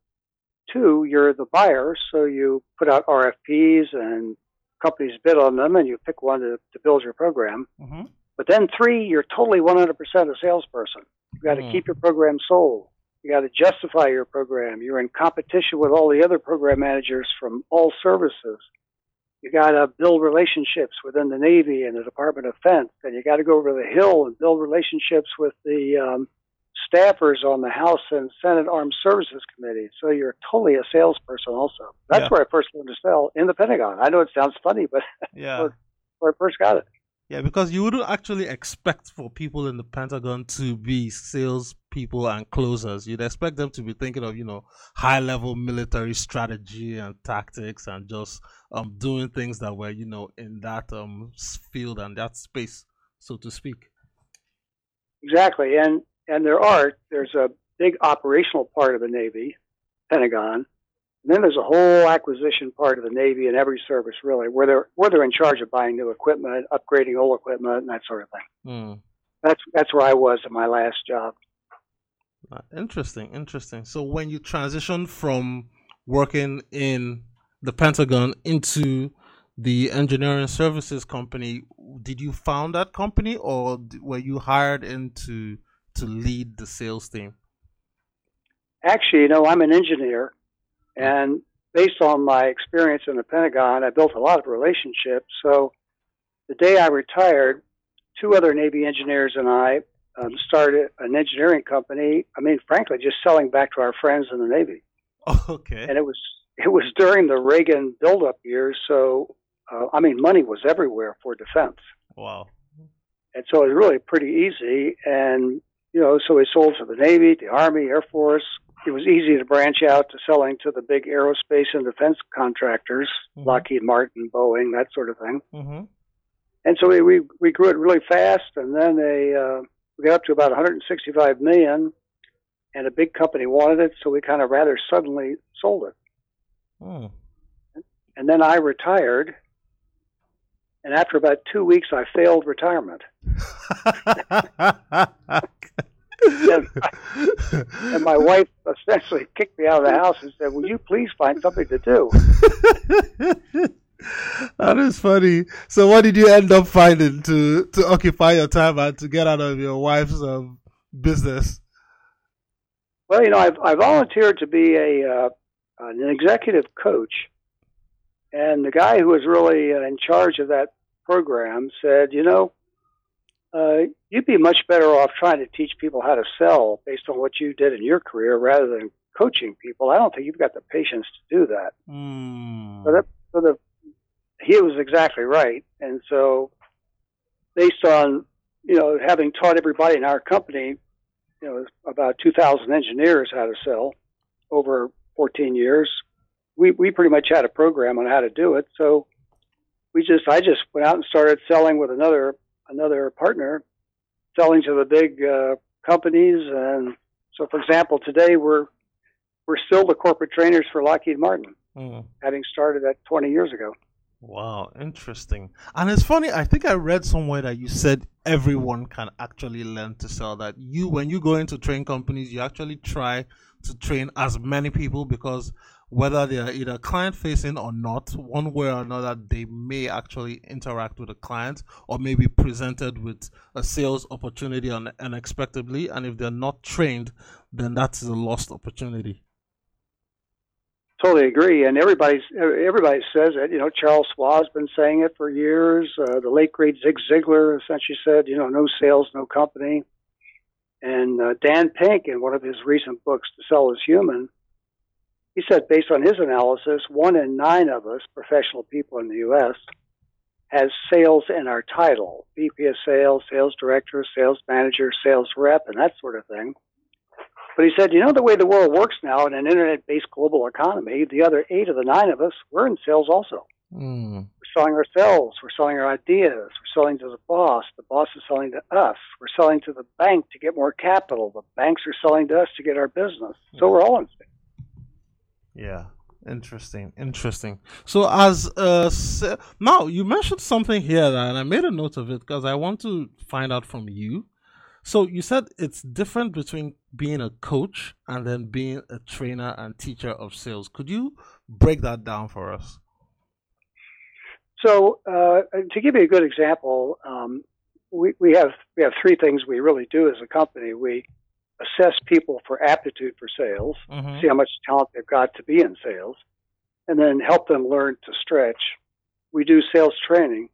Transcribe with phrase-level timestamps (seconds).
[0.71, 4.35] Two, you're the buyer, so you put out RFPs and
[4.81, 7.67] companies bid on them, and you pick one to, to build your program.
[7.79, 8.03] Mm-hmm.
[8.37, 11.03] But then three, you're totally 100% a salesperson.
[11.33, 11.71] You've got to mm.
[11.71, 12.87] keep your program sold.
[13.23, 14.81] You got to justify your program.
[14.81, 18.59] You're in competition with all the other program managers from all services.
[19.41, 23.23] You got to build relationships within the Navy and the Department of Defense, and you
[23.23, 26.27] got to go over the hill and build relationships with the um,
[26.91, 29.89] staffers on the House and Senate Armed Services Committee.
[30.01, 31.95] So you're totally a salesperson also.
[32.09, 32.27] That's yeah.
[32.29, 33.97] where I first learned to sell in the Pentagon.
[33.99, 35.01] I know it sounds funny, but
[35.35, 35.67] yeah,
[36.19, 36.85] where I first got it.
[37.27, 42.47] Yeah, because you wouldn't actually expect for people in the Pentagon to be salespeople and
[42.51, 43.07] closers.
[43.07, 44.63] You'd expect them to be thinking of, you know,
[44.95, 48.41] high level military strategy and tactics and just
[48.71, 51.31] um doing things that were, you know, in that um
[51.71, 52.85] field and that space,
[53.17, 53.87] so to speak.
[55.23, 55.77] Exactly.
[55.77, 57.49] And and there are there's a
[57.79, 59.57] big operational part of the Navy,
[60.11, 60.67] Pentagon,
[61.25, 64.67] and then there's a whole acquisition part of the Navy and every service really, where
[64.67, 68.21] they're where they're in charge of buying new equipment, upgrading old equipment, and that sort
[68.23, 68.71] of thing.
[68.71, 68.99] Mm.
[69.41, 71.33] That's that's where I was in my last job.
[72.51, 73.85] Uh, interesting, interesting.
[73.85, 75.69] So when you transitioned from
[76.05, 77.23] working in
[77.63, 79.11] the Pentagon into
[79.57, 81.63] the engineering services company,
[82.03, 85.57] did you found that company, or were you hired into
[85.95, 87.33] to lead the sales team?
[88.83, 90.33] Actually, you know, I'm an engineer,
[90.95, 91.41] and
[91.73, 95.27] based on my experience in the Pentagon, I built a lot of relationships.
[95.43, 95.71] So
[96.47, 97.63] the day I retired,
[98.19, 99.81] two other Navy engineers and I
[100.21, 102.25] um, started an engineering company.
[102.37, 104.83] I mean, frankly, just selling back to our friends in the Navy.
[105.49, 105.83] Okay.
[105.83, 106.17] And it was
[106.57, 109.35] it was during the Reagan buildup years, so
[109.71, 111.77] uh, I mean, money was everywhere for defense.
[112.15, 112.47] Wow.
[113.33, 114.95] And so it was really pretty easy.
[115.05, 115.61] And
[115.95, 118.43] you know, so we sold to the Navy, the Army, Air Force.
[118.85, 123.09] It was easy to branch out to selling to the big aerospace and defense contractors,
[123.37, 123.47] mm-hmm.
[123.47, 125.41] Lockheed Martin, Boeing, that sort of thing.
[125.53, 125.83] Mm-hmm.
[126.65, 129.61] And so we, we we grew it really fast, and then they uh,
[129.97, 131.93] we got up to about 165 million,
[132.73, 135.95] and a big company wanted it, so we kind of rather suddenly sold it.
[136.83, 137.09] Oh.
[138.17, 139.33] And then I retired,
[140.83, 143.03] and after about two weeks, I failed retirement.
[146.25, 146.67] and,
[147.93, 151.09] and my wife essentially kicked me out of the house and said, "Will you please
[151.17, 152.09] find something to do?"
[154.57, 155.45] That is funny.
[155.67, 159.27] So, what did you end up finding to to occupy your time and to get
[159.27, 160.59] out of your wife's um,
[160.99, 161.59] business?
[163.07, 165.29] Well, you know, I've, I volunteered to be a uh,
[165.79, 167.13] an executive coach,
[168.33, 170.69] and the guy who was really uh, in charge of that
[171.05, 172.51] program said, you know,
[173.55, 177.17] uh, you'd be much better off trying to teach people how to sell based on
[177.17, 179.89] what you did in your career rather than coaching people.
[179.89, 181.71] I don't think you've got the patience to do that.
[181.89, 182.83] Mm.
[182.83, 183.57] So, that, so the,
[184.41, 185.63] he was exactly right.
[185.79, 186.51] And so,
[187.55, 188.25] based on
[188.63, 190.75] you know having taught everybody in our company,
[191.41, 193.93] you know about 2,000 engineers how to sell
[194.51, 195.89] over 14 years,
[196.57, 198.67] we we pretty much had a program on how to do it.
[198.77, 199.07] So
[199.93, 202.35] we just I just went out and started selling with another
[202.69, 203.63] another partner,
[204.37, 206.39] selling to the big uh, companies.
[206.53, 206.95] And
[207.35, 208.65] so, for example, today we're
[209.47, 212.05] we're still the corporate trainers for Lockheed Martin, Mm.
[212.21, 213.73] having started that 20 years ago.
[214.21, 215.51] Wow, interesting.
[215.75, 219.95] And it's funny, I think I read somewhere that you said everyone can actually learn
[219.95, 220.55] to sell that.
[220.57, 223.25] You when you go into train companies, you actually try
[223.63, 225.53] to train as many people because
[225.95, 230.41] whether they are either client facing or not, one way or another, they may actually
[230.45, 235.87] interact with a client or maybe presented with a sales opportunity un- unexpectedly.
[235.87, 237.13] And if they're not trained,
[237.53, 239.23] then that's a lost opportunity.
[241.01, 243.51] Totally agree, and everybody's everybody says it.
[243.51, 245.93] You know, Charles Schwab's been saying it for years.
[245.97, 249.83] Uh, the late great Zig Ziglar essentially said, you know, no sales, no company.
[250.81, 254.29] And uh, Dan Pink, in one of his recent books, To Sell is Human,
[255.35, 259.17] he said, based on his analysis, one in nine of us, professional people in the
[259.17, 259.55] U.S.,
[260.47, 265.77] has sales in our title VP of sales, sales director, sales manager, sales rep, and
[265.77, 266.53] that sort of thing.
[267.57, 270.09] But he said, you know, the way the world works now in an internet based
[270.11, 273.47] global economy, the other eight of the nine of us, we're in sales also.
[273.73, 274.27] Mm.
[274.27, 278.23] We're selling ourselves, we're selling our ideas, we're selling to the boss, the boss is
[278.27, 281.95] selling to us, we're selling to the bank to get more capital, the banks are
[282.07, 283.35] selling to us to get our business.
[283.59, 284.34] So we're all in sales.
[285.55, 285.85] Yeah.
[286.27, 287.59] Interesting, interesting.
[287.85, 288.89] So, as uh,
[289.59, 292.55] now you mentioned something here, that, and I made a note of it because I
[292.55, 294.25] want to find out from you.
[294.81, 299.77] So, you said it's different between being a coach and then being a trainer and
[299.77, 300.67] teacher of sales.
[300.67, 301.13] Could you
[301.47, 302.79] break that down for us?
[304.65, 305.41] So, uh,
[305.73, 307.43] to give you a good example, um,
[307.91, 310.73] we, we have we have three things we really do as a company.
[310.73, 311.05] We
[311.61, 314.21] assess people for aptitude for sales, Mm-hmm.
[314.21, 316.17] see how much talent they've got to be in sales,
[316.87, 318.61] and then help them learn to stretch.
[319.31, 320.49] We do sales training,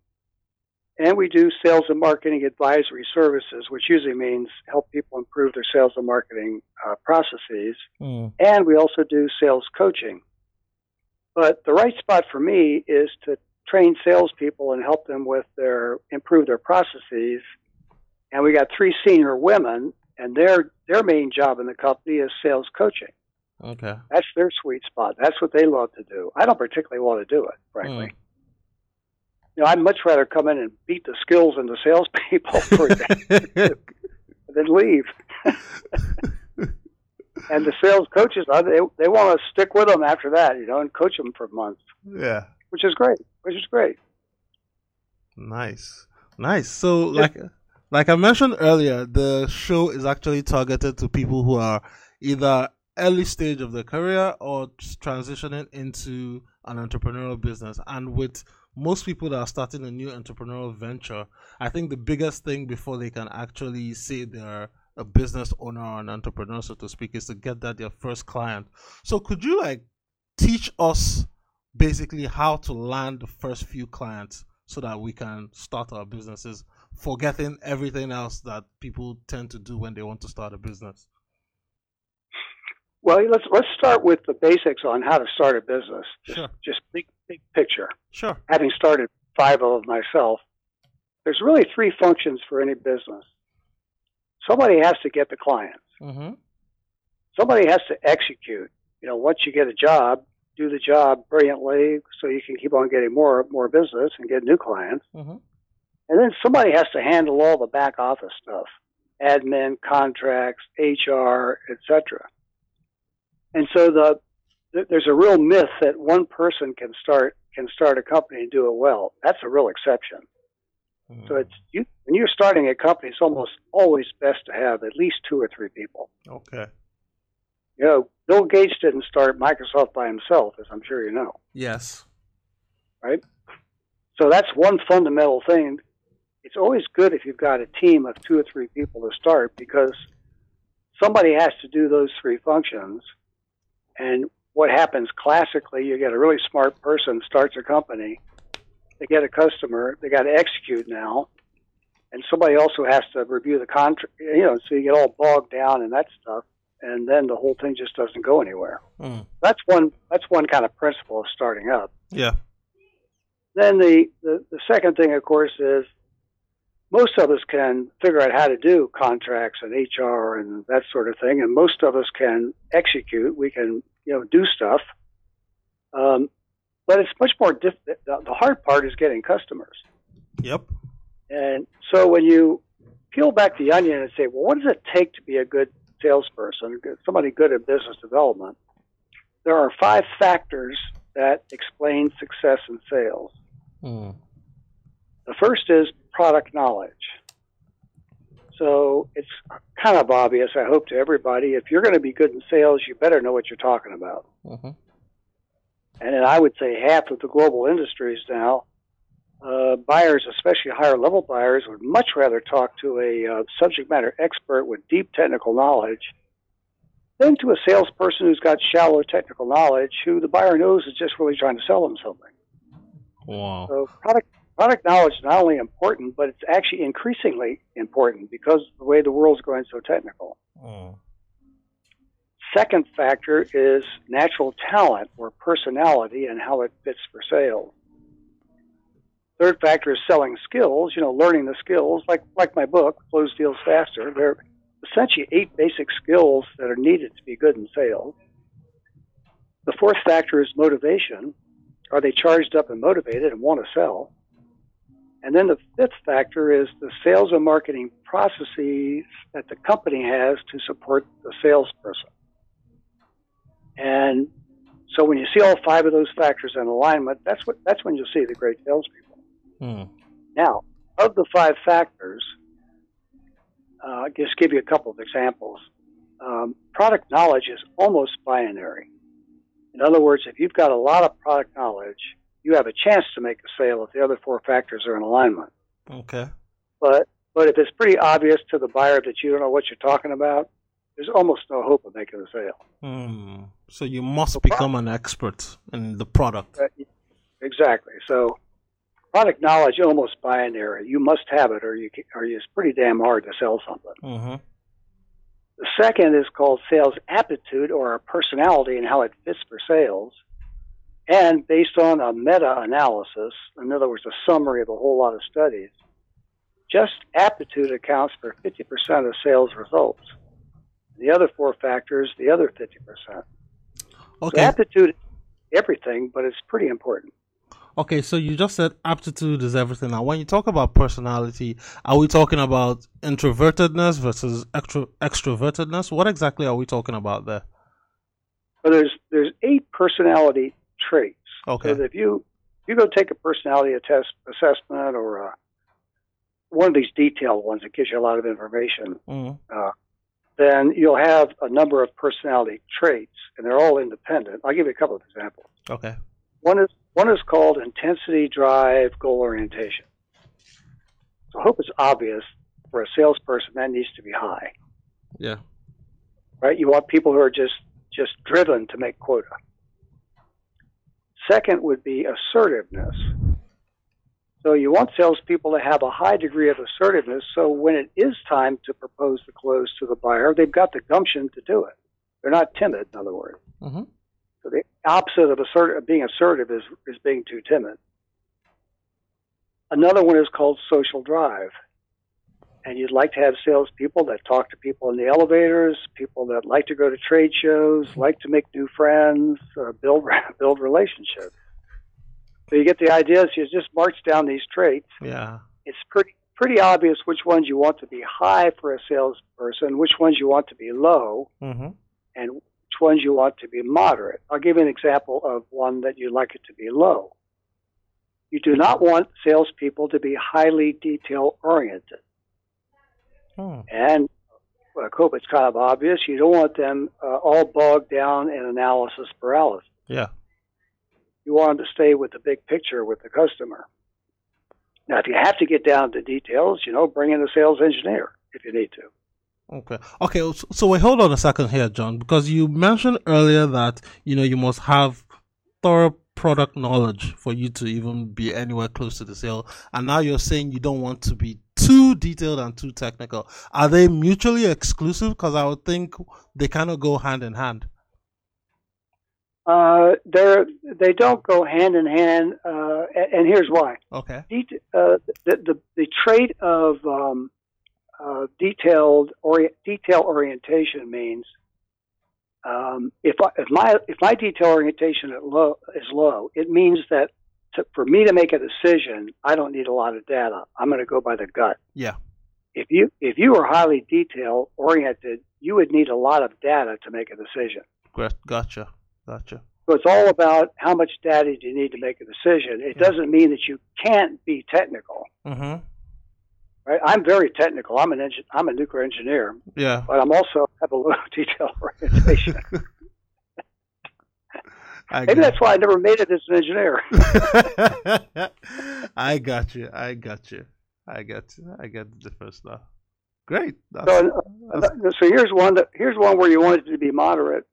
[0.97, 5.63] and we do sales and marketing advisory services, which usually means help people improve their
[5.73, 7.75] sales and marketing uh, processes.
[7.99, 8.33] Mm.
[8.39, 10.21] And we also do sales coaching.
[11.33, 13.37] But the right spot for me is to
[13.67, 17.41] train salespeople and help them with their improve their processes.
[18.31, 22.29] And we got three senior women, and their their main job in the company is
[22.43, 23.09] sales coaching.
[23.63, 23.95] Okay.
[24.09, 25.15] That's their sweet spot.
[25.19, 26.31] That's what they love to do.
[26.35, 28.07] I don't particularly want to do it, frankly.
[28.07, 28.11] Mm.
[29.55, 32.95] You know, I'd much rather come in and beat the skills into salespeople for a
[34.53, 35.05] than leave.
[37.49, 40.65] and the sales coaches, uh, they they want to stick with them after that, you
[40.65, 42.45] know, and coach them for months, yeah.
[42.69, 43.19] which is great.
[43.43, 43.97] Which is great.
[45.35, 46.07] Nice,
[46.37, 46.69] nice.
[46.69, 47.35] So, like,
[47.91, 51.81] like I mentioned earlier, the show is actually targeted to people who are
[52.21, 57.79] either early stage of their career or transitioning into an entrepreneurial business.
[57.87, 58.43] And with
[58.77, 61.25] most people that are starting a new entrepreneurial venture,
[61.59, 65.99] I think the biggest thing before they can actually say they're a business owner or
[65.99, 68.67] an entrepreneur, so to speak, is to get that their first client.
[69.03, 69.83] So, could you like
[70.37, 71.25] teach us
[71.75, 76.63] basically how to land the first few clients so that we can start our businesses,
[77.01, 81.07] forgetting everything else that people tend to do when they want to start a business?
[83.03, 86.05] Well, let's let's start with the basics on how to start a business.
[86.25, 86.47] Just, Sure.
[86.63, 87.89] just big big picture.
[88.11, 88.37] Sure.
[88.47, 90.39] Having started five of myself,
[91.23, 93.25] there's really three functions for any business.
[94.47, 95.79] Somebody has to get the clients.
[96.01, 96.31] Mm-hmm.
[97.39, 98.69] somebody has to execute.
[99.01, 100.23] You know, once you get a job,
[100.57, 104.43] do the job brilliantly so you can keep on getting more more business and get
[104.43, 105.05] new clients.
[105.15, 105.37] Mm-hmm.
[106.11, 108.65] And then somebody has to handle all the back office stuff,
[109.23, 112.27] admin, contracts, HR, etc.
[113.53, 114.19] And so the
[114.73, 118.67] there's a real myth that one person can start can start a company and do
[118.67, 119.13] it well.
[119.23, 120.19] That's a real exception.
[121.09, 121.27] Hmm.
[121.29, 124.97] So it's you when you're starting a company, it's almost always best to have at
[124.97, 126.09] least two or three people.
[126.27, 126.65] okay.
[127.77, 131.39] You know, Bill Gates didn't start Microsoft by himself, as I'm sure you know.
[131.53, 132.03] Yes.
[133.01, 133.23] Right.
[134.21, 135.79] So that's one fundamental thing.
[136.43, 139.53] It's always good if you've got a team of two or three people to start
[139.55, 139.93] because
[141.01, 143.03] somebody has to do those three functions.
[143.97, 148.19] And what happens classically, you get a really smart person starts a company,
[148.99, 151.27] they get a customer, they got to execute now,
[152.11, 154.13] and somebody also has to review the contract.
[154.19, 156.43] You know, so you get all bogged down in that stuff,
[156.81, 158.81] and then the whole thing just doesn't go anywhere.
[158.99, 159.25] Mm.
[159.41, 159.91] That's one.
[160.09, 161.91] That's one kind of principle of starting up.
[162.09, 162.33] Yeah.
[163.55, 165.85] Then the, the the second thing, of course, is
[166.91, 171.07] most of us can figure out how to do contracts and HR and that sort
[171.07, 173.35] of thing, and most of us can execute.
[173.35, 174.81] We can you know do stuff,
[175.93, 176.29] um,
[176.85, 177.53] but it's much more.
[177.53, 179.77] Diff- the, the hard part is getting customers.
[180.41, 180.63] Yep.
[181.29, 182.61] And so when you
[183.11, 185.69] peel back the onion and say, well, what does it take to be a good
[186.01, 188.57] salesperson, somebody good at business development?
[189.43, 190.77] There are five factors
[191.15, 193.31] that explain success in sales.
[193.83, 194.15] Mm.
[195.25, 196.91] The first is product knowledge.
[198.57, 199.27] So it's
[199.81, 201.53] kind of obvious, I hope, to everybody.
[201.53, 204.27] If you're going to be good in sales, you better know what you're talking about.
[204.45, 204.69] Mm-hmm.
[206.01, 208.65] And then I would say half of the global industries now,
[209.41, 214.13] uh, buyers, especially higher level buyers, would much rather talk to a uh, subject matter
[214.19, 216.13] expert with deep technical knowledge
[217.17, 221.13] than to a salesperson who's got shallow technical knowledge who the buyer knows is just
[221.19, 222.29] really trying to sell them something.
[223.25, 223.67] Wow.
[223.69, 228.77] So product product knowledge is not only important, but it's actually increasingly important because of
[228.79, 230.37] the way the world's going so technical.
[230.63, 230.95] Mm.
[232.55, 237.73] Second factor is natural talent or personality and how it fits for sales.
[239.39, 243.33] Third factor is selling skills, you know, learning the skills, like like my book, Close
[243.35, 244.11] Deals Faster.
[244.15, 244.37] There are
[244.91, 248.13] essentially eight basic skills that are needed to be good in sales.
[249.65, 251.33] The fourth factor is motivation.
[251.91, 254.11] Are they charged up and motivated and want to sell?
[255.23, 260.37] And then the fifth factor is the sales and marketing processes that the company has
[260.51, 262.09] to support the salesperson.
[263.77, 264.27] And
[264.95, 267.95] so when you see all five of those factors in alignment, that's what that's when
[267.95, 269.17] you'll see the great salespeople.
[269.61, 269.89] Mm.
[270.35, 270.61] Now,
[270.97, 272.23] of the five factors,
[273.83, 275.59] uh, I'll just give you a couple of examples.
[276.19, 278.89] Um, product knowledge is almost binary.
[279.73, 283.05] In other words, if you've got a lot of product knowledge, you have a chance
[283.15, 285.51] to make a sale if the other four factors are in alignment.
[285.89, 286.27] Okay.
[286.79, 289.91] But but if it's pretty obvious to the buyer that you don't know what you're
[289.91, 290.49] talking about,
[290.95, 292.59] there's almost no hope of making a sale.
[292.83, 293.45] Mm.
[293.69, 296.59] So you must So become an expert in the product.
[296.59, 296.67] Uh,
[297.41, 297.93] Exactly.
[298.07, 298.37] So
[299.13, 300.87] product knowledge almost binary.
[300.87, 303.91] You must have it, or you or it's pretty damn hard to sell something.
[304.03, 304.35] Mm-hmm.
[305.57, 310.13] The second is called sales aptitude or personality and how it fits for sales.
[311.07, 315.13] And based on a meta analysis, in other words, a summary of a whole lot
[315.13, 315.69] of studies,
[316.71, 320.01] just aptitude accounts for 50% of sales results.
[320.97, 322.67] The other four factors, the other 50%.
[323.09, 323.23] So
[324.21, 324.41] Okay.
[324.41, 324.95] aptitude,
[325.53, 327.13] everything, but it's pretty important.
[327.77, 329.91] Okay, so you just said aptitude is everything.
[329.91, 335.91] Now, when you talk about personality, are we talking about introvertedness versus extro- extrovertedness?
[335.91, 337.43] What exactly are we talking about there?
[338.63, 340.53] But there's there's eight personality
[340.89, 341.17] traits.
[341.47, 341.73] Okay.
[341.75, 342.23] So if you
[342.63, 345.31] if you go take a personality test assessment or uh
[346.49, 349.39] one of these detailed ones that gives you a lot of information, Mm.
[350.37, 354.41] then you'll have a number of personality traits, and they're all independent.
[354.43, 355.45] I'll give you a couple of examples.
[355.69, 355.95] Okay.
[356.41, 359.85] One is one is called intensity, drive, goal orientation.
[361.31, 362.23] So I hope it's obvious
[362.69, 364.51] for a salesperson that needs to be high,
[365.17, 365.37] Yeah.
[366.41, 366.57] right?
[366.57, 367.53] You want people who are just
[367.93, 369.27] just driven to make quota.
[371.29, 372.95] Second would be assertiveness.
[374.43, 377.23] So you want salespeople to have a high degree of assertiveness.
[377.35, 380.81] So when it is time to propose the close to the buyer, they've got the
[380.81, 381.75] gumption to do it.
[382.21, 383.37] They're not timid, in other words.
[383.61, 383.83] Mm-hmm.
[384.41, 387.77] So the opposite of being assertive is, is being too timid.
[389.69, 391.51] Another one is called social drive.
[392.63, 396.45] And you'd like to have salespeople that talk to people in the elevators, people that
[396.45, 400.05] like to go to trade shows, like to make new friends, uh, build
[400.39, 401.35] build relationships.
[402.49, 403.21] So you get the idea.
[403.23, 404.89] So you just march down these traits.
[405.01, 405.39] Yeah.
[405.65, 409.93] It's pretty pretty obvious which ones you want to be high for a salesperson, which
[409.99, 411.69] ones you want to be low, Mm-hmm.
[412.15, 414.21] and which ones you want to be moderate.
[414.29, 417.15] I'll give you an example of one that you'd like it to be low.
[418.31, 421.99] You do not want salespeople to be highly detail oriented.
[423.35, 423.61] Hmm.
[423.71, 424.09] And
[424.75, 425.99] well, I hope it's kind of obvious.
[426.07, 429.67] You don't want them uh, all bogged down in analysis paralysis.
[429.87, 430.07] Yeah.
[431.25, 433.65] You want them to stay with the big picture with the customer.
[434.87, 437.59] Now, if you have to get down to details, you know, bring in a sales
[437.63, 439.55] engineer if you need to.
[439.55, 439.77] Okay.
[440.01, 440.19] Okay.
[440.19, 444.15] So, so wait, hold on a second here, John, because you mentioned earlier that you
[444.15, 445.03] know you must have
[445.61, 449.99] thorough product knowledge for you to even be anywhere close to the sale, and now
[449.99, 451.39] you're saying you don't want to be
[451.71, 453.27] too detailed and too technical.
[453.51, 455.09] Are they mutually exclusive?
[455.09, 455.95] Because I would think
[456.35, 457.65] they kind of go hand in hand.
[459.45, 460.45] Uh, they're
[460.81, 462.83] they don't go hand in hand, uh,
[463.15, 463.71] and, here's why.
[463.91, 464.23] Okay.
[464.29, 467.31] Det- uh, the, the the trait of um,
[467.99, 471.25] uh, detailed ori- detail orientation means
[472.43, 476.79] um, if I, if my if my detail orientation at low, is low, it means
[476.91, 477.09] that
[477.55, 480.43] to, for me to make a decision, I don't need a lot of data.
[480.57, 481.57] I'm going to go by the gut.
[481.73, 481.95] Yeah.
[482.53, 486.77] If you if you are highly detail oriented, you would need a lot of data
[486.83, 487.61] to make a decision.
[488.27, 488.67] Gotcha.
[489.07, 489.41] Gotcha.
[489.69, 492.61] So it's all about how much data do you need to make a decision.
[492.61, 492.89] It Yeah.
[492.89, 495.05] doesn't mean that you can't be technical.
[495.25, 495.59] Mm-hmm.
[496.65, 496.79] Right?
[496.85, 497.79] I'm very technical.
[497.79, 499.83] I'm an engin- I'm a nuclear engineer, Yeah.
[499.87, 502.35] but I'm also have a low detail orientation.
[504.91, 506.81] I Maybe got that's why I never made it as an engineer.
[508.97, 509.69] I got you.
[509.71, 510.45] I got you.
[510.87, 511.33] I get.
[511.59, 512.61] I get the first now.
[513.25, 513.55] Great.
[513.71, 516.77] That's, So, uh, that's- so here's one that here's one where you want it to
[516.77, 517.45] be moderate,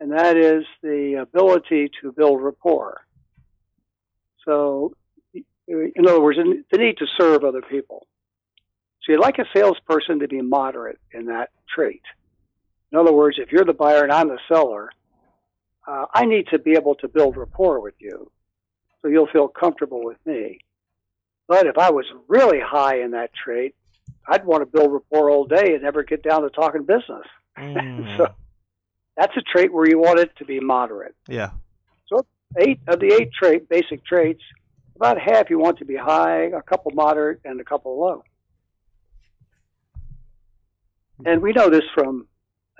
[0.00, 3.00] and that is the ability to build rapport.
[4.44, 4.94] So,
[5.34, 6.38] in other words,
[6.70, 8.06] the need to serve other people.
[9.02, 12.02] So you'd like a salesperson to be moderate in that trait.
[12.92, 14.90] In other words, if you're the buyer and I'm the seller,
[15.86, 18.30] uh, I need to be able to build rapport with you,
[19.00, 20.58] so you'll feel comfortable with me.
[21.48, 23.74] But if I was really high in that trait,
[24.28, 27.26] I'd want to build rapport all day and never get down to talking business.
[27.58, 28.28] Mm, So
[29.16, 31.14] that's a trait where you want it to be moderate.
[31.28, 31.50] yeah.
[32.08, 32.24] So
[32.58, 34.42] Eight of the eight trait basic traits,
[34.96, 38.22] about half you want to be high, a couple moderate, and a couple low.
[41.24, 42.26] And we know this from,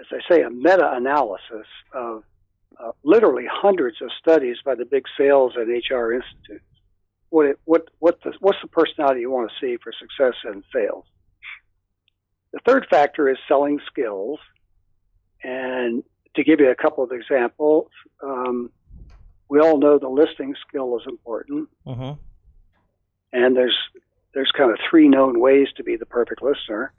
[0.00, 2.24] as I say, a meta-analysis of
[2.78, 6.64] uh, literally hundreds of studies by the big sales and HR institutes.
[7.30, 10.62] What it, what what the, what's the personality you want to see for success in
[10.72, 11.04] sales?
[12.52, 14.38] The third factor is selling skills,
[15.42, 16.02] and
[16.36, 17.88] to give you a couple of examples,
[18.22, 18.70] um,
[19.48, 22.12] we all know the listing skill is important, Mm-hmm.
[23.32, 23.76] and there's
[24.34, 26.92] there's kind of three known ways to be the perfect listener.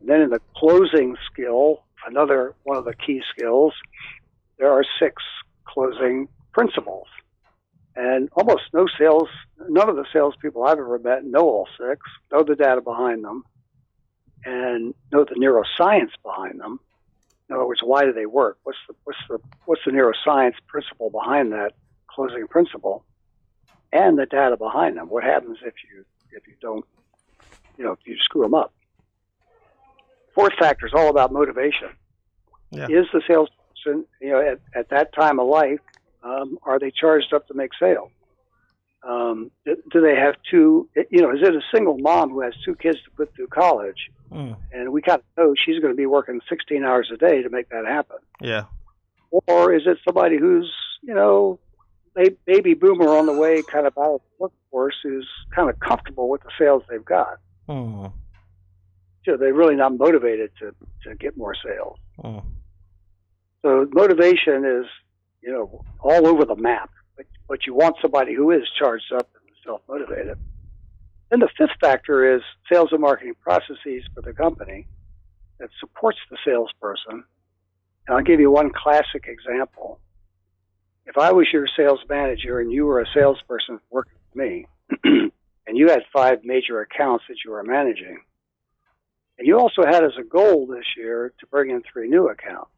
[0.00, 3.72] And then in the closing skill, another one of the key skills,
[4.62, 5.20] there are six
[5.64, 7.08] closing principles.
[7.96, 9.28] And almost no sales,
[9.68, 13.42] none of the salespeople I've ever met know all six, know the data behind them,
[14.44, 16.78] and know the neuroscience behind them.
[17.48, 18.58] In other words, why do they work?
[18.62, 21.72] What's the what's the what's the neuroscience principle behind that
[22.06, 23.04] closing principle,
[23.92, 25.08] and the data behind them?
[25.08, 26.84] What happens if you if you don't,
[27.76, 28.72] you know, if you screw them up?
[30.36, 31.88] Fourth factor is all about motivation.
[32.70, 32.86] Yeah.
[32.88, 35.80] Is the salesperson, you know, at, at that time of life,
[36.22, 38.10] um, are they charged up to make sales?
[39.08, 42.54] Um, do, do they have two, you know, is it a single mom who has
[42.64, 44.10] two kids to put through college?
[44.30, 47.42] Mm, And we kind of know she's going to be working 16 hours a day
[47.42, 48.18] to make that happen.
[48.40, 48.64] yeah.
[49.48, 50.70] Or is it somebody who's,
[51.02, 51.58] you know,
[52.18, 55.80] a baby boomer on the way kind of out of the workforce who's kind of
[55.80, 57.38] comfortable with the sales they've got?
[57.68, 58.12] Mm,
[59.24, 61.96] So they're really not motivated to, to get more sales.
[62.22, 62.44] mm,
[63.62, 64.86] So motivation is,
[65.40, 66.90] you know, all over the map.
[67.16, 70.36] But, but you want somebody who is charged up and self-motivated.
[71.30, 74.86] Then the fifth factor is sales and marketing processes for the company
[75.58, 77.24] that supports the salesperson.
[78.06, 80.00] And I'll give you one classic example.
[81.06, 84.66] If I was your sales manager and you were a salesperson working with me,
[85.66, 88.20] and you had five major accounts that you were managing,
[89.38, 92.70] and you also had as a goal this year to bring in three new accounts.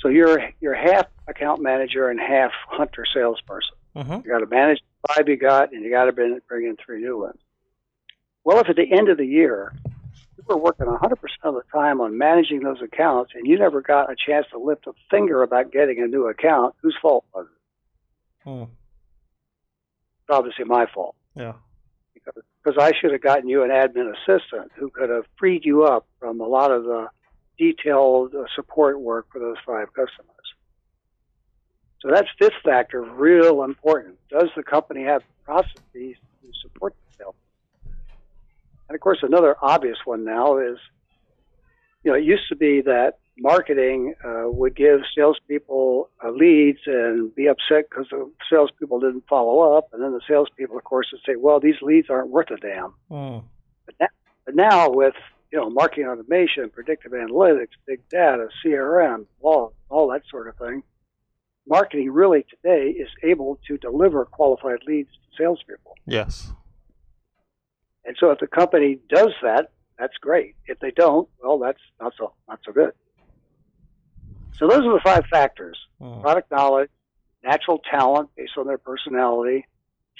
[0.00, 3.74] So you're you're half account manager and half hunter salesperson.
[3.96, 4.12] mm-hmm.
[4.12, 6.76] You got to manage the five you got, and you got to bring bring in
[6.76, 7.38] three new ones.
[8.44, 9.74] Well, if at the end of the year
[10.36, 14.10] you were working 100% of the time on managing those accounts, and you never got
[14.10, 18.48] a chance to lift a finger about getting a new account, whose fault was it?
[18.48, 21.54] Mm, It's obviously my fault yeah.
[22.14, 26.06] because I should have gotten you an admin assistant who could have freed you up
[26.20, 27.08] from a lot of the
[27.58, 30.34] detailed uh, support work for those five customers.
[32.00, 34.16] So that's fifth factor, real important.
[34.30, 37.34] Does the company have processes to support the sales?
[38.88, 40.78] And of course, another obvious one now is
[42.04, 47.34] you know, it used to be that marketing uh, would give salespeople uh, leads and
[47.34, 51.20] be upset because the salespeople didn't follow up, and then the salespeople, of course, would
[51.26, 53.44] say, "Well, these leads aren't worth a damn." Mm.
[53.86, 54.08] But now,
[54.44, 55.14] but now with
[55.52, 60.82] you know marketing automation, predictive analytics, big data, CRM, all all that sort of thing,
[61.66, 65.94] marketing really today is able to deliver qualified leads to salespeople.
[66.06, 66.52] Yes.
[68.04, 70.54] And so if the company does that, that's great.
[70.66, 72.92] If they don't, well, that's not so not so good.
[74.52, 76.22] So those are the five factors: Mm.
[76.22, 76.90] product knowledge,
[77.42, 79.66] natural talent based on their personality,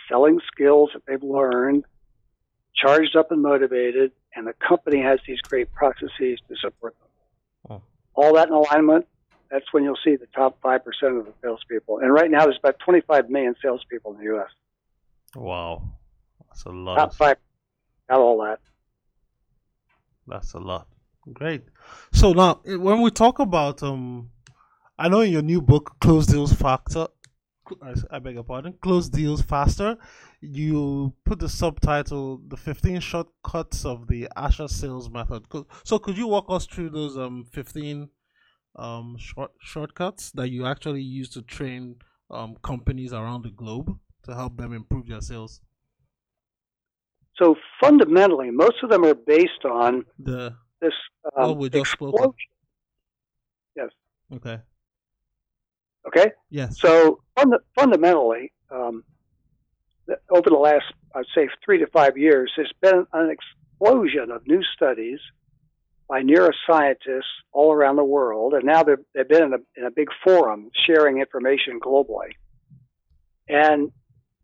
[0.08, 1.84] selling skills that they've learned,
[2.74, 7.08] charged up and motivated, and the company has these great processes to support them.
[7.70, 7.82] Oh.
[8.14, 9.06] All that in alignment,
[9.50, 10.76] that's when you'll see the top 5%
[11.18, 11.98] of the salespeople.
[11.98, 14.50] And right now, there's about 25 million salespeople in the U.S.
[15.34, 15.82] Wow.
[16.48, 16.96] That's a lot.
[16.96, 17.36] Top five,
[18.08, 18.60] got all that.
[20.26, 20.88] That's a lot.
[21.32, 21.62] Great.
[22.12, 24.30] So now, eh, when we talk about, um,
[24.98, 27.08] I know in your new book, Close Deals Factor,
[28.10, 29.96] I beg your pardon, Close Deals Faster,
[30.40, 35.46] you put the subtitle, The 15 Shortcuts of the Asher Sales Method.
[35.84, 38.08] So could you walk us through those um 15
[38.76, 41.96] um short shortcuts that you actually use to train
[42.30, 45.60] um companies around the globe to help them improve their sales?
[47.36, 50.92] So fundamentally, most of them are based on The this
[51.36, 52.28] um, we just spoke explosion.
[52.28, 52.34] of-
[53.76, 53.90] Yes.
[54.34, 54.58] okay.
[56.08, 56.32] Okay.
[56.50, 56.80] Yes.
[56.80, 59.04] So funda- fundamentally, um,
[60.30, 64.62] over the last, I'd say, three to five years, there's been an explosion of new
[64.74, 65.18] studies
[66.08, 70.08] by neuroscientists all around the world, and now they've, been in a, in a big
[70.24, 72.30] forum sharing information globally.
[73.48, 73.92] And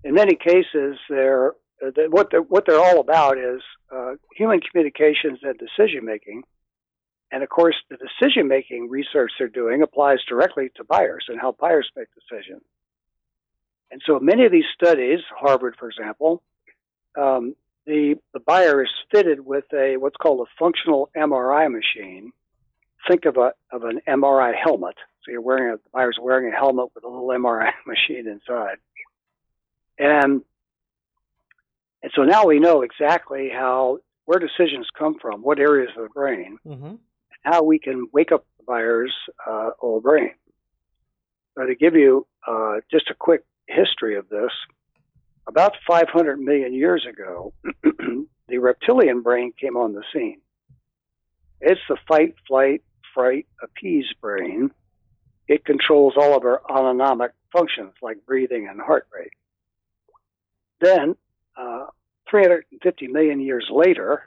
[0.02, 1.52] in many cases, they're
[1.94, 3.60] they- what they're what they're all about is
[3.94, 6.44] uh, human communications and decision making.
[7.30, 11.52] And of course, the decision making research they're doing applies directly to buyers and how
[11.52, 12.62] buyers make decisions.
[13.90, 16.42] And so many of these studies, Harvard, for example,
[17.16, 17.54] um,
[17.86, 22.32] the, the buyer is fitted with a what's called a functional MRI machine.
[23.08, 24.96] Think of a of an MRI helmet.
[25.22, 28.78] So you're wearing a the buyer's wearing a helmet with a little MRI machine inside.
[29.98, 30.42] And
[32.02, 36.08] and so now we know exactly how where decisions come from, what areas of the
[36.08, 36.94] brain, Mm-hmm.
[37.42, 39.12] how we can wake up the buyer's
[39.46, 40.30] uh, old brain.
[41.56, 44.50] So to give you uh, just a quick history of this,
[45.46, 47.52] about 500 million years ago,
[48.48, 50.40] the reptilian brain came on the scene.
[51.60, 52.82] It's the fight, flight,
[53.14, 54.70] fright, appease brain.
[55.48, 59.32] It controls all of our autonomic functions like breathing and heart rate.
[60.80, 61.16] Then,
[61.56, 61.86] uh,
[62.30, 64.22] 350 million years later,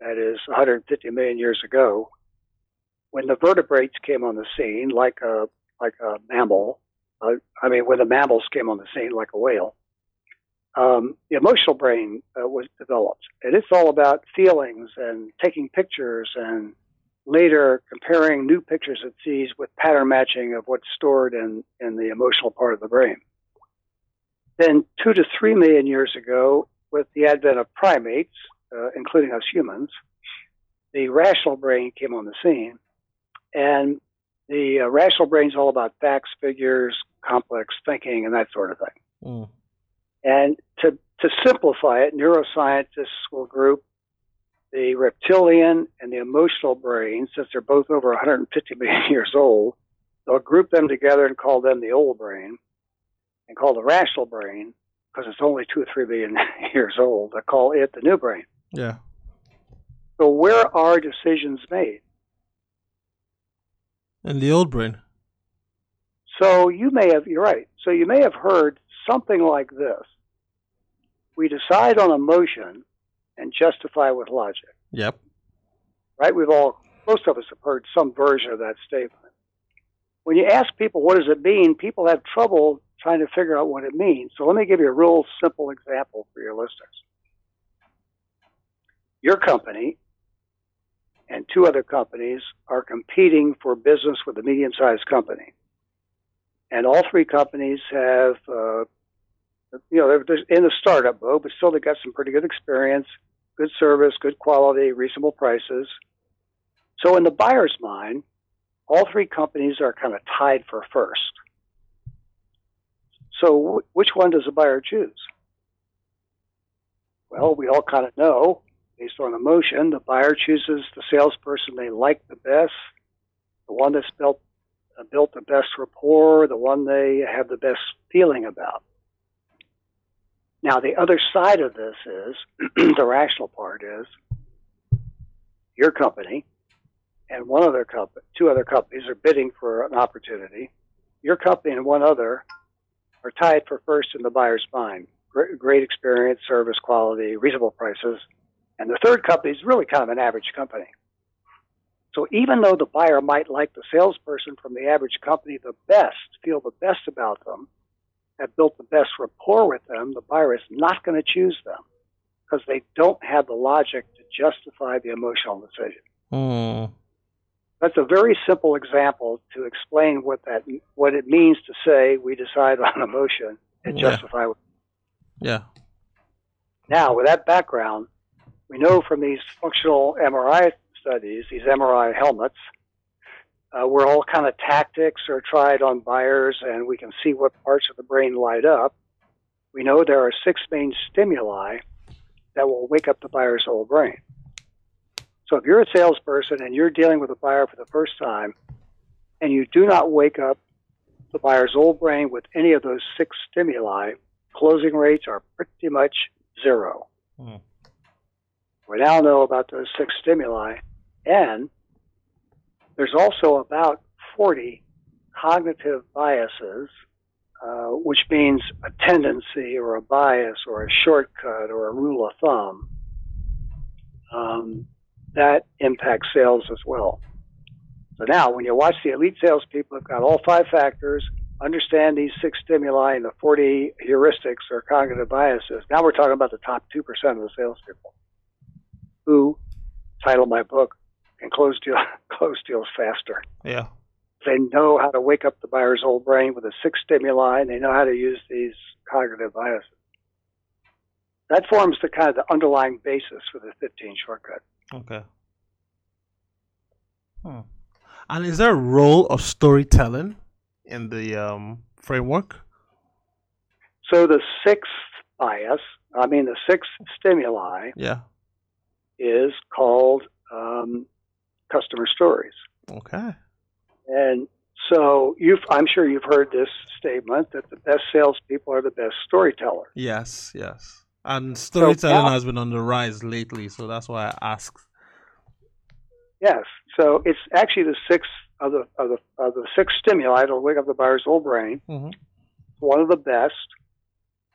[0.00, 2.10] that is 150 million years ago,
[3.10, 5.48] when the vertebrates came on the scene, like a
[5.80, 6.80] like a mammal,
[7.20, 9.74] uh, I mean, when the mammals came on the scene, like a whale,
[10.76, 16.30] um, the emotional brain uh, was developed, and it's all about feelings and taking pictures,
[16.36, 16.74] and
[17.26, 22.10] later comparing new pictures it sees with pattern matching of what's stored in in the
[22.10, 23.16] emotional part of the brain.
[24.56, 28.34] Then, two to three million years ago, with the advent of primates,
[28.76, 29.90] uh, including us humans,
[30.92, 32.78] the rational brain came on the scene.
[33.54, 34.00] And
[34.48, 38.78] the uh, rational brain is all about facts, figures, complex thinking, and that sort of
[38.78, 38.88] thing.
[39.24, 39.48] Mm.
[40.24, 43.84] And to, to simplify it, neuroscientists will group
[44.72, 49.74] the reptilian and the emotional brain, since they're both over 150 million years old,
[50.26, 52.56] they'll group them together and call them the old brain,
[53.48, 54.74] and call the rational brain,
[55.12, 56.36] because it's only two or three billion
[56.74, 58.44] years old, they call it the new brain.
[58.72, 58.96] Yeah.
[60.18, 62.00] So where are decisions made?
[64.24, 64.98] And the old brain.
[66.40, 67.68] So you may have, you're right.
[67.84, 68.78] So you may have heard
[69.10, 70.02] something like this.
[71.36, 72.84] We decide on emotion
[73.36, 75.18] and justify with logic, Yep.
[76.18, 76.34] right?
[76.34, 79.12] We've all, most of us have heard some version of that statement.
[80.24, 83.68] When you ask people what does it mean, people have trouble trying to figure out
[83.68, 84.32] what it means.
[84.36, 86.72] So let me give you a real simple example for your listeners.
[89.22, 89.96] Your company
[91.28, 95.52] and two other companies are competing for business with a medium sized company.
[96.70, 98.84] And all three companies have, uh,
[99.90, 103.06] you know, they're, in the startup mode, but still they've got some pretty good experience,
[103.56, 105.88] good service, good quality, reasonable prices.
[107.04, 108.22] So in the buyer's mind,
[108.86, 111.32] all three companies are kind of tied for first.
[113.40, 115.18] So wh- which one does the buyer choose?
[117.30, 118.62] Well, we all kind of know
[118.98, 119.90] based on emotion.
[119.90, 122.72] The buyer chooses the salesperson they like the best,
[123.66, 124.40] the one that's built
[124.98, 127.80] uh, built the best rapport, the one they have the best
[128.10, 128.82] feeling about.
[130.62, 132.36] Now, the other side of this is
[132.96, 134.06] the rational part is
[135.76, 136.44] your company
[137.30, 140.70] and one other company, two other companies are bidding for an opportunity.
[141.22, 142.44] Your company and one other
[143.22, 145.06] are tied for first in the buyer's mind.
[145.30, 148.18] Great, great experience, service quality, reasonable prices.
[148.78, 150.86] And the third company is really kind of an average company.
[152.14, 156.16] So even though the buyer might like the salesperson from the average company the best,
[156.42, 157.68] feel the best about them,
[158.40, 161.80] have built the best rapport with them, the buyer is not going to choose them
[162.44, 166.00] because they don't have the logic to justify the emotional decision.
[166.32, 166.90] Mm.
[167.80, 170.64] That's a very simple example to explain what that
[170.94, 174.10] what it means to say we decide on emotion and Yeah.
[174.10, 174.46] justify.
[175.40, 175.62] Yeah.
[176.88, 178.08] Now, with that background,
[178.68, 182.56] we know from these functional MRI studies, these MRI helmets,
[183.72, 187.52] uh, where all kind of tactics are tried on buyers, and we can see what
[187.64, 188.94] parts of the brain light up.
[189.72, 191.78] We know there are six main stimuli
[192.54, 194.18] that will wake up the buyer's whole brain.
[195.48, 198.54] So if you're a salesperson and you're dealing with a buyer for the first time,
[199.40, 200.58] and you do not wake up
[201.32, 204.12] the buyer's old brain with any of those six stimuli,
[204.54, 206.14] closing rates are pretty much
[206.62, 207.06] zero.
[207.40, 207.56] Hmm.
[208.88, 210.76] We now know about those six stimuli,
[211.26, 211.68] and
[212.96, 214.00] there's also about
[214.34, 214.82] 40
[215.38, 216.88] cognitive biases,
[217.62, 222.32] uh, which means a tendency or a bias or a shortcut or a rule of
[222.40, 222.88] thumb
[224.32, 224.86] um,
[225.34, 227.20] that impact sales as well.
[228.16, 231.22] So now, when you watch the elite salespeople, have got all five factors,
[231.60, 235.84] understand these six stimuli and the 40 heuristics or cognitive biases.
[235.90, 238.14] Now we're talking about the top 2% of the salespeople
[239.28, 239.58] who,
[240.24, 240.94] title my book,
[241.38, 241.96] can close, deal,
[242.32, 243.42] close deals faster.
[243.62, 243.88] Yeah.
[244.46, 247.68] They know how to wake up the buyer's old brain with the six stimuli, and
[247.68, 248.72] they know how to use these
[249.10, 249.84] cognitive biases.
[251.50, 254.62] That forms the kind of the underlying basis for the 15 shortcut.
[254.94, 255.22] Okay.
[257.42, 257.60] Hmm.
[258.30, 260.36] And is there a role of storytelling
[260.86, 262.56] in the um, framework?
[264.10, 264.90] So the sixth
[265.38, 265.80] bias,
[266.14, 268.20] I mean the sixth stimuli, Yeah.
[269.18, 271.06] Is called um,
[271.72, 272.52] customer stories.
[272.90, 273.30] Okay.
[274.08, 274.48] And
[274.90, 279.14] so you've, I'm sure you've heard this statement that the best salespeople are the best
[279.26, 279.90] storytellers.
[279.94, 280.52] Yes.
[280.54, 281.04] Yes.
[281.24, 284.80] And storytelling now- has been on the rise lately, so that's why I asked.
[286.40, 286.64] Yes.
[286.98, 290.78] So it's actually the sixth of the of the of the six stimuli that'll wake
[290.78, 291.80] up the buyer's old brain.
[291.88, 292.14] Mhm.
[292.80, 293.54] One of the best,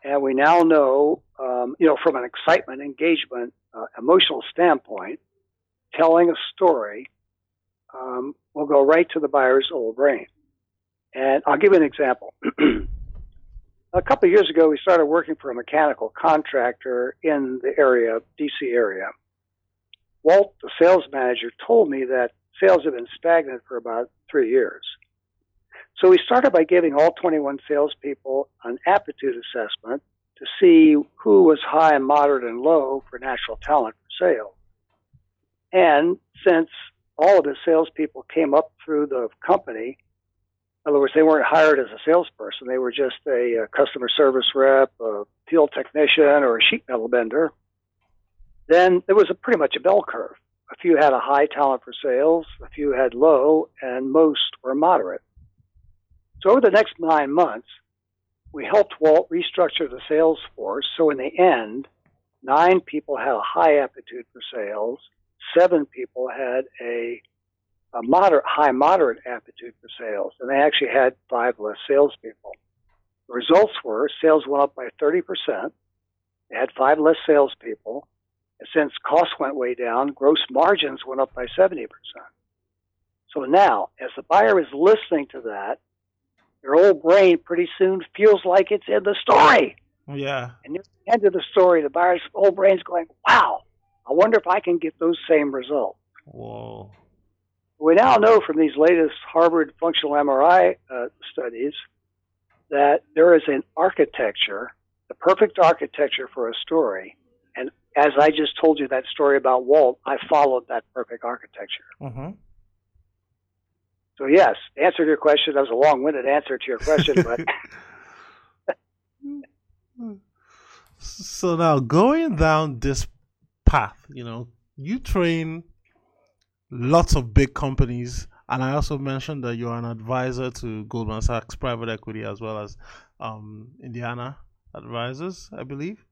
[0.04, 5.20] and we now know, um, you know, from an excitement, engagement, uh, emotional standpoint,
[5.96, 7.10] telling a story
[7.94, 10.28] um, will go right to the buyer's old brain.
[11.14, 12.34] And I'll give you an example.
[13.94, 18.20] a couple of years ago, we started working for a mechanical contractor in the area,
[18.40, 19.10] DC area.
[20.24, 24.84] Walt, the sales manager, told me that sales had been stagnant for about three years.
[26.00, 30.02] So we started by giving all 21 salespeople an aptitude assessment
[30.38, 34.54] to see who was high, moderate, and low for natural talent for sales.
[35.72, 36.70] And since
[37.18, 39.98] all of the salespeople came up through the company,
[40.86, 44.10] in other words, they weren't hired as a salesperson, they were just a, a customer
[44.10, 47.52] service rep, a field technician, or a sheet metal bender,
[48.68, 50.36] then there was a pretty much a bell curve.
[50.72, 54.76] A few had a high talent for sales, a few had low, and most were
[54.76, 55.22] moderate.
[56.44, 57.68] So over the next nine months,
[58.52, 60.86] we helped Walt restructure the sales force.
[60.98, 61.88] So in the end,
[62.44, 65.00] nine people had a high aptitude for sales,
[65.58, 67.22] seven people had a,
[67.94, 72.52] a moderate, high moderate aptitude for sales, and they actually had five less salespeople.
[73.30, 75.24] The results were sales went up by 30%.
[76.50, 78.08] They had five less salespeople.
[78.60, 81.88] And since costs went way down, gross margins went up by 70%.
[83.34, 85.80] So now, as the buyer is listening to that,
[86.64, 89.76] their old brain pretty soon feels like it's in the story.
[90.08, 90.52] Yeah.
[90.64, 93.64] And near the end of the story, the buyer's old brain's going, wow,
[94.10, 96.00] I wonder if I can get those same results.
[96.26, 96.92] Whoa.
[97.80, 101.74] We now know from these latest Harvard functional MRI uh, studies
[102.70, 104.74] that there is an architecture,
[105.10, 107.18] the perfect architecture for a story.
[107.58, 111.84] And as I just told you that story about Walt, I followed that perfect architecture.
[112.02, 112.30] Mm-hmm.
[114.18, 117.16] So yes, the answer to your question, that was a long-winded answer to your question,
[117.24, 117.40] but
[120.98, 123.08] So now going down this
[123.66, 123.98] path.
[124.10, 125.64] You know, you train
[126.70, 131.56] lots of big companies, and I also mentioned that you're an advisor to Goldman Sachs
[131.56, 132.78] Private Equity as well as
[133.20, 134.38] um, Indiana
[134.76, 136.06] Advisors, I believe.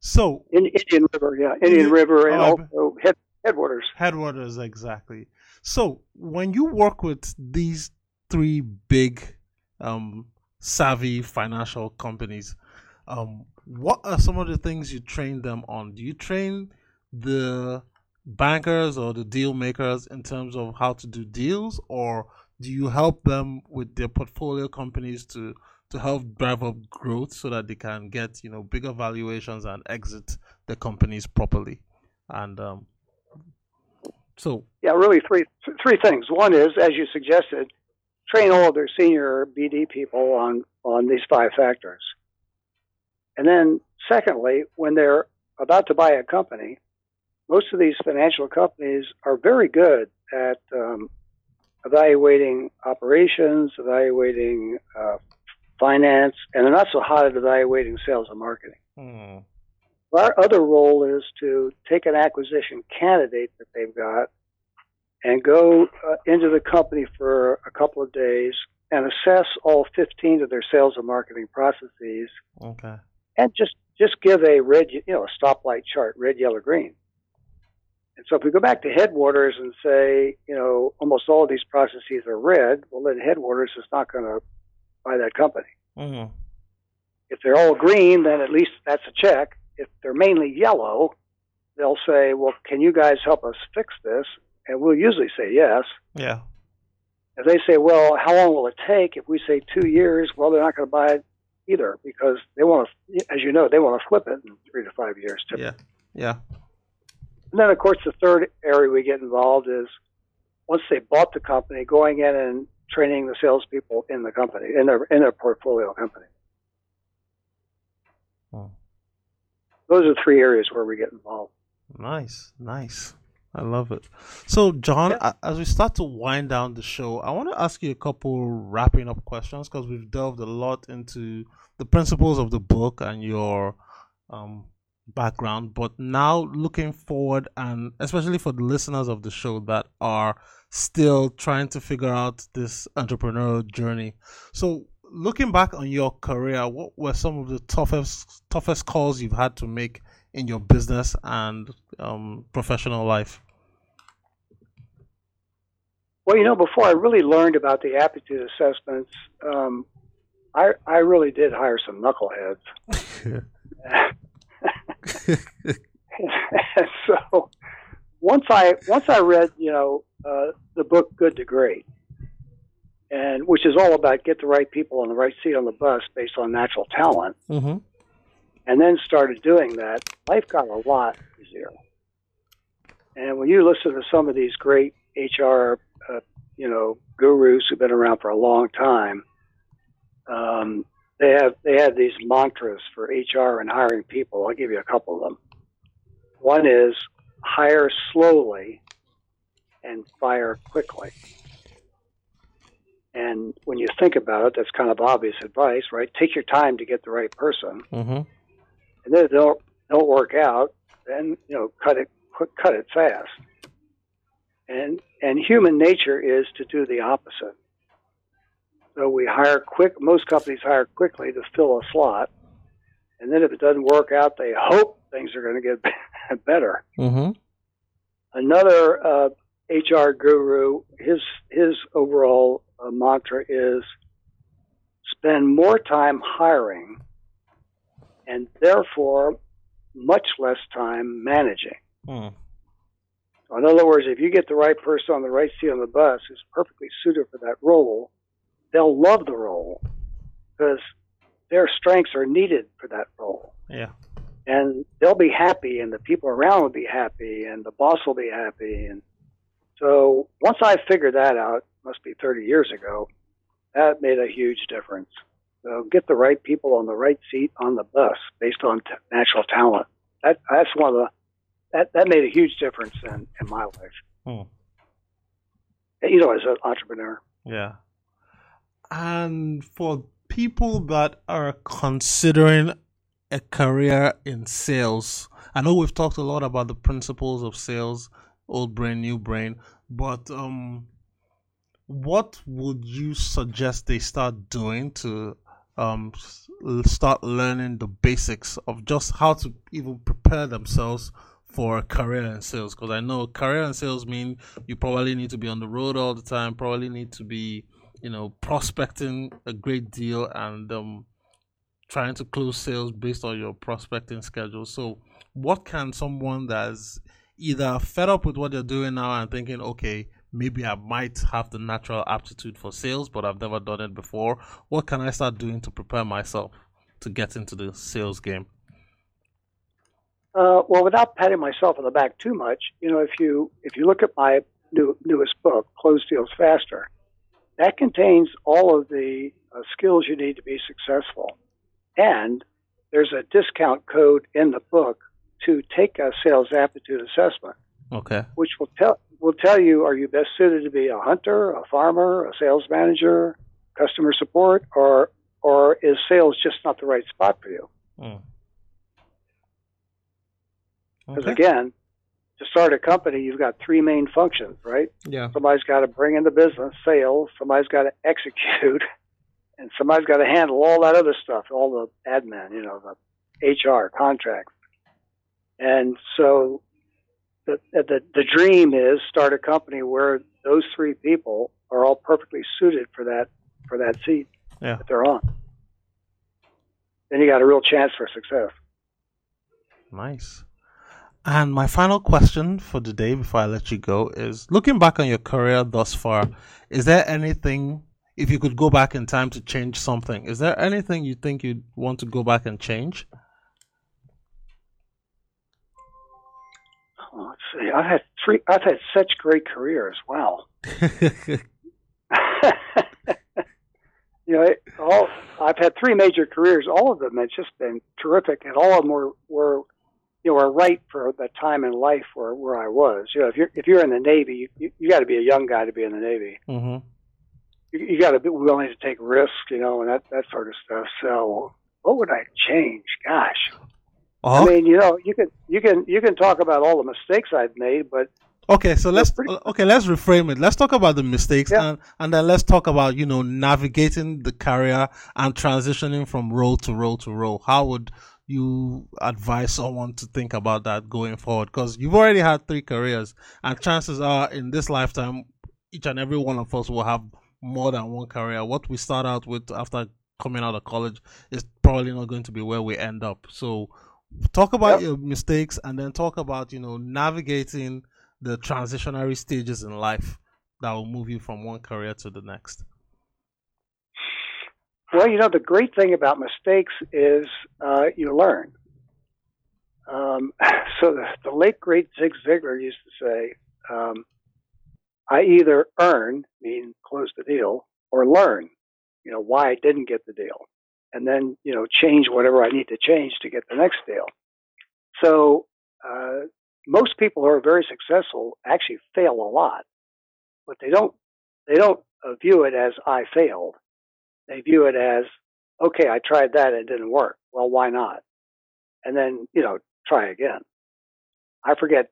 [0.00, 1.92] So In, Indian River, yeah, Indian Yeah.
[1.92, 3.84] River, and Oh, also head, headwaters.
[3.96, 5.28] Headwaters, exactly.
[5.62, 7.90] So when you work with these
[8.28, 9.36] three big,
[9.80, 10.26] um,
[10.58, 12.56] savvy financial companies,
[13.06, 15.94] um, what are some of the things you train them on?
[15.94, 16.72] Do you train
[17.12, 17.82] the
[18.24, 22.26] bankers or the deal makers in terms of how to do deals, or
[22.60, 25.54] do you help them with their portfolio companies to
[25.90, 29.82] to help drive up growth so that they can get you know bigger valuations and
[29.88, 31.80] exit the companies properly?
[32.28, 32.86] And um,
[34.36, 35.44] so Yeah, really three
[35.82, 36.26] three things.
[36.28, 37.72] One is, as you suggested,
[38.28, 42.02] train all of their senior BD people on on these five factors.
[43.36, 45.26] And then, secondly, when they're
[45.58, 46.78] about to buy a company,
[47.48, 51.08] most of these financial companies are very good at um,
[51.84, 55.16] evaluating operations, evaluating uh,
[55.78, 58.78] finance, and they're not so hot at evaluating sales and marketing.
[58.96, 59.38] hmm,
[60.12, 64.28] Our other role is to take an acquisition candidate that they've got
[65.24, 68.52] and go uh, into the company for a couple of days
[68.90, 72.28] and assess all 15 of their sales and marketing processes
[72.62, 72.96] okay,
[73.38, 76.94] and just just give a red, you know, a stoplight chart, red, yellow, green.
[78.16, 81.48] And so if we go back to headwaters and say, you know, almost all of
[81.48, 84.40] these processes are red, well, then headwaters is not going to
[85.04, 85.68] buy that company.
[85.96, 86.24] hmm
[87.30, 89.56] If they're all green, then at least that's a check.
[89.76, 91.14] If they're mainly yellow,
[91.76, 94.26] they'll say, well, can you guys help us fix this?
[94.66, 95.84] And we'll usually say yes.
[96.14, 96.40] yeah,
[97.36, 99.16] If they say, well, how long will it take?
[99.16, 101.24] If we say two years, well, they're not going to buy it
[101.66, 104.84] either because they want to, as you know, they want to flip it in three
[104.84, 105.44] to five years.
[105.48, 105.72] Typically.
[106.14, 106.56] yeah, yeah,
[107.50, 109.86] And then, of course, the third area we get involved is
[110.68, 114.86] once they bought the company, going in and training the salespeople in the company, in
[114.86, 116.26] their in their portfolio company.
[118.52, 118.70] Oh.
[119.92, 121.52] Those are three areas where we get involved.
[121.98, 123.14] nice, nice.
[123.54, 124.08] I love it.
[124.46, 127.82] So, John, a- as we start to wind down the show, I want to ask
[127.82, 131.44] you a couple wrapping up questions because we've delved a lot into
[131.76, 133.74] the principles of the book and your
[134.30, 134.64] um,
[135.06, 135.74] background.
[135.74, 140.34] But now, looking forward, and especially for the listeners of the show that are
[140.70, 144.14] still trying to figure out this entrepreneurial journey.
[144.54, 149.32] So, looking back on your career, what were some of the toughest toughest calls you've
[149.32, 150.00] had to make
[150.32, 153.40] in your business and um, professional life?
[156.24, 159.10] Well, you know, before I really learned about the aptitude assessments,
[159.44, 159.84] um,
[160.54, 163.44] I I really did hire some knuckleheads.
[167.06, 167.50] so
[168.20, 171.84] once I once I read, you know, uh, the book Good to Great,
[173.12, 175.72] and which is all about get the right people on the right seat on the
[175.72, 177.76] bus based on natural talent, mm-hmm.
[178.66, 181.70] and then started doing that, life got a lot easier.
[183.14, 186.20] And when you listen to some of these great HR, uh,
[186.56, 189.24] you know, gurus who've been around for a long time,
[190.26, 190.86] um,
[191.20, 194.46] they have they have these mantras for HR and hiring people.
[194.46, 195.38] I'll give you a couple of them.
[196.40, 196.94] One is
[197.44, 198.80] hire slowly
[199.84, 201.10] and fire quickly.
[203.32, 206.10] And when you think about it, that's kind of obvious advice, right?
[206.18, 208.22] Take your time to get the right person Mm-hmm.
[209.04, 209.58] and then if they don't
[209.90, 210.74] don't work out,
[211.06, 212.10] then you know cut it
[212.62, 213.30] cut it fast.
[214.68, 217.56] And and human nature is to do the opposite.
[218.94, 219.94] So we hire quick.
[220.00, 222.28] Most companies hire quickly to fill a slot,
[223.18, 226.84] and then if it doesn't work out, they hope things are going to get better.
[226.98, 227.30] Mm-hmm.
[228.34, 229.28] Another uh,
[229.70, 233.82] HR guru, his his overall uh, mantra is
[235.10, 236.96] spend more time hiring,
[238.26, 239.38] and therefore
[239.94, 241.76] much less time managing.
[242.08, 242.32] Mm.
[243.58, 245.86] In other words, if you get the right person on the right seat on the
[245.86, 248.10] bus who's perfectly suited for that role,
[248.72, 249.82] they'll love the role
[250.56, 250.78] because
[251.50, 253.90] their strengths are needed for that role Yeah.
[254.46, 258.14] and they'll be happy and the people around will be happy and the boss will
[258.14, 259.02] be happy and
[259.82, 263.08] so once i figured that out must be 30 years ago
[263.74, 265.10] that made a huge difference
[265.64, 268.92] so get the right people on the right seat on the bus based on t-
[269.10, 269.86] natural talent
[270.22, 271.08] that that's one of the
[271.72, 274.42] that that made a huge difference in in my life Hmm.
[276.02, 277.72] you know as an entrepreneur Yeah.
[278.90, 282.74] And for people that are considering
[283.30, 288.10] a career in sales, I know we've talked a lot about the principles of sales,
[288.52, 289.56] old brain, new brain,
[289.90, 290.86] but um,
[291.86, 295.36] what would you suggest they start doing to
[295.76, 296.12] um,
[296.84, 301.10] start learning the basics of just how to even prepare themselves
[301.44, 302.74] for a career in sales?
[302.74, 305.96] Because I know career in sales mean you probably need to be on the road
[305.96, 307.64] all the time, probably need to be,
[308.00, 311.04] you know, prospecting a great deal and um,
[311.88, 314.64] trying to close sales based on your prospecting schedule.
[314.64, 314.98] So,
[315.34, 317.00] what can someone that's
[317.36, 321.50] either fed up with what they're doing now and thinking, okay, maybe I might have
[321.50, 324.38] the natural aptitude for sales, but I've never done it before.
[324.68, 326.52] What can I start doing to prepare myself
[327.00, 328.46] to get into the sales game?
[330.34, 333.76] Uh, well, without patting myself on the back too much, you know, if you if
[333.76, 334.40] you look at my
[334.72, 336.88] new, newest book, Close Deals Faster,
[337.58, 341.36] that contains all of the uh, skills you need to be successful,
[341.98, 342.42] and
[342.92, 345.00] there's a discount code in the book
[345.46, 347.56] to take a sales aptitude assessment.
[347.90, 348.24] Okay.
[348.34, 351.62] Which will tell will tell you are you best suited to be a hunter, a
[351.70, 353.36] farmer, a sales manager,
[353.74, 355.10] customer support, or
[355.42, 357.68] or is sales just not the right spot for you?
[358.00, 358.20] Mm.
[361.06, 361.32] Because Okay.
[361.32, 361.72] again,
[362.38, 364.88] to start a company, you've got three main functions, right?
[365.06, 365.30] Yeah.
[365.32, 367.28] Somebody's got to bring in the business, sales.
[367.38, 368.82] Somebody's got to execute,
[369.58, 371.70] and somebody's got to handle all that other stuff, all
[372.04, 374.52] the admin, you know, the HR contracts.
[375.62, 376.60] And so,
[377.46, 382.42] the the the dream is start a company where those three people are all perfectly
[382.58, 383.26] suited for that
[383.68, 384.26] for that seat
[384.60, 384.76] Yeah.
[384.76, 385.20] that they're on.
[387.10, 388.50] Then you got a real chance for success.
[389.92, 390.44] Nice.
[391.24, 394.98] And my final question for the day before I let you go is looking back
[394.98, 396.28] on your career thus far,
[396.70, 397.84] is there anything,
[398.16, 401.44] if you could go back in time to change something, is there anything you think
[401.44, 403.06] you'd want to go back and change?
[407.74, 408.40] I've had three.
[408.48, 409.96] I've had such great careers.
[410.08, 410.44] Wow.
[414.26, 415.08] you know, it, all
[415.40, 416.66] I've had three major careers.
[416.68, 419.62] All of them have just been terrific, and all of them were were
[420.24, 423.06] you know were right for the time in life where where I was.
[423.14, 425.16] You know, if you're if you're in the Navy, you you, you got to be
[425.16, 426.38] a young guy to be in the Navy.
[426.46, 426.76] hmm
[427.72, 430.48] You, you got to be willing to take risks, you know, and that that sort
[430.48, 430.86] of stuff.
[431.02, 432.84] So, what would I change?
[433.06, 433.50] Gosh,
[434.24, 434.36] Uh-huh.
[434.36, 436.84] I Oh, mean, you know, you can you can you can talk about all the
[436.84, 438.08] mistakes I've made, but
[438.48, 438.76] okay.
[438.76, 439.64] So let's pretty- uh, okay.
[439.64, 440.38] Let's reframe it.
[440.38, 441.70] Let's talk about the mistakes, Yeah.
[441.70, 446.56] and and then let's talk about you know navigating the career and transitioning from role
[446.58, 447.42] to role to role.
[447.46, 447.90] How would
[448.28, 451.46] you advise someone to think about that going forward?
[451.46, 455.24] Because you've already had three careers, and chances are in this lifetime,
[455.72, 457.02] each and every one of us will have
[457.42, 458.44] more than one career.
[458.44, 459.86] What we start out with after
[460.20, 461.02] coming out of college
[461.32, 463.26] is probably not going to be where we end up.
[463.28, 463.68] So,
[464.32, 464.80] talk about Yep.
[464.80, 467.84] your mistakes, and then talk about you know navigating
[468.20, 470.18] the transitionary stages in life
[470.60, 472.64] that will move you from one career to the next.
[474.92, 477.26] Well, you know, the great thing about mistakes is
[477.60, 478.52] uh, you learn.
[479.90, 480.32] Um,
[480.80, 483.34] so the, the late great Zig Ziglar used to say,
[483.70, 484.04] um,
[485.10, 488.50] "I either earn, mean close the deal, or learn,
[489.04, 490.46] you know, why I didn't get the deal,
[490.92, 494.06] and then you know change whatever I need to change to get the next deal."
[495.04, 495.46] So
[495.88, 496.26] uh,
[496.66, 499.64] most people who are very successful actually fail a lot,
[500.46, 500.94] but they don't
[501.48, 503.56] they don't uh, view it as I failed
[504.28, 505.04] they view it as,
[505.64, 507.16] okay, I tried that, it didn't work.
[507.32, 508.00] Well, why not?
[508.84, 510.40] And then, you know, try again.
[511.44, 511.88] I forget,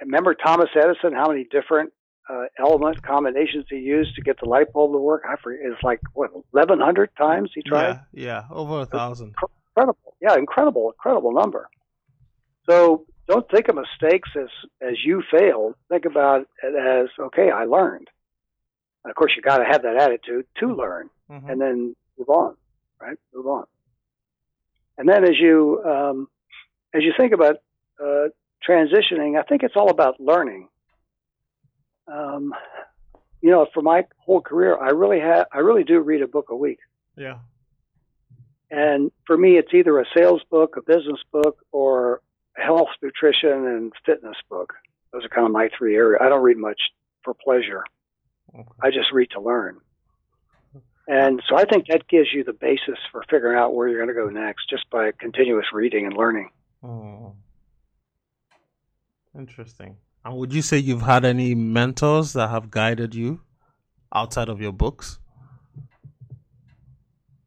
[0.00, 1.92] remember Thomas Edison, how many different
[2.28, 5.22] uh, element combinations he used to get the light bulb to work?
[5.28, 8.00] I forget, it's like, what, 1,100 times he tried?
[8.12, 9.34] Yeah, yeah, over a thousand.
[9.76, 10.14] Incredible.
[10.20, 11.68] Yeah, incredible, incredible number.
[12.68, 14.48] So don't think of mistakes as,
[14.80, 15.74] as you failed.
[15.90, 18.08] Think about it as, okay, I learned.
[19.04, 21.50] And of course, you got to have that attitude to learn Mhm.
[21.50, 22.56] and then move on,
[23.00, 23.18] right?
[23.34, 23.64] Move on.
[24.98, 26.28] And then as you um,
[26.94, 27.56] as you think about
[28.02, 28.28] uh,
[28.66, 30.68] transitioning, I think it's all about learning.
[32.08, 32.54] Um,
[33.42, 36.46] you know, for my whole career, I really have I really do read a book
[36.50, 36.78] a week,
[37.16, 37.38] Yeah.
[38.70, 42.22] and for me, it's either a sales book, a business book, or
[42.56, 44.72] health, nutrition, and fitness book.
[45.12, 46.20] Those are kind of my three areas.
[46.24, 46.80] I don't read much
[47.22, 47.84] for pleasure.
[48.54, 48.68] Okay.
[48.82, 49.78] I just read to learn.
[51.08, 54.08] And so I think that gives you the basis for figuring out where you're going
[54.08, 56.50] to go next just by continuous reading and learning.
[56.82, 57.34] Oh.
[59.38, 59.96] Interesting.
[60.26, 63.42] And would you say you've had any mentors that have guided you
[64.12, 65.20] outside of your books?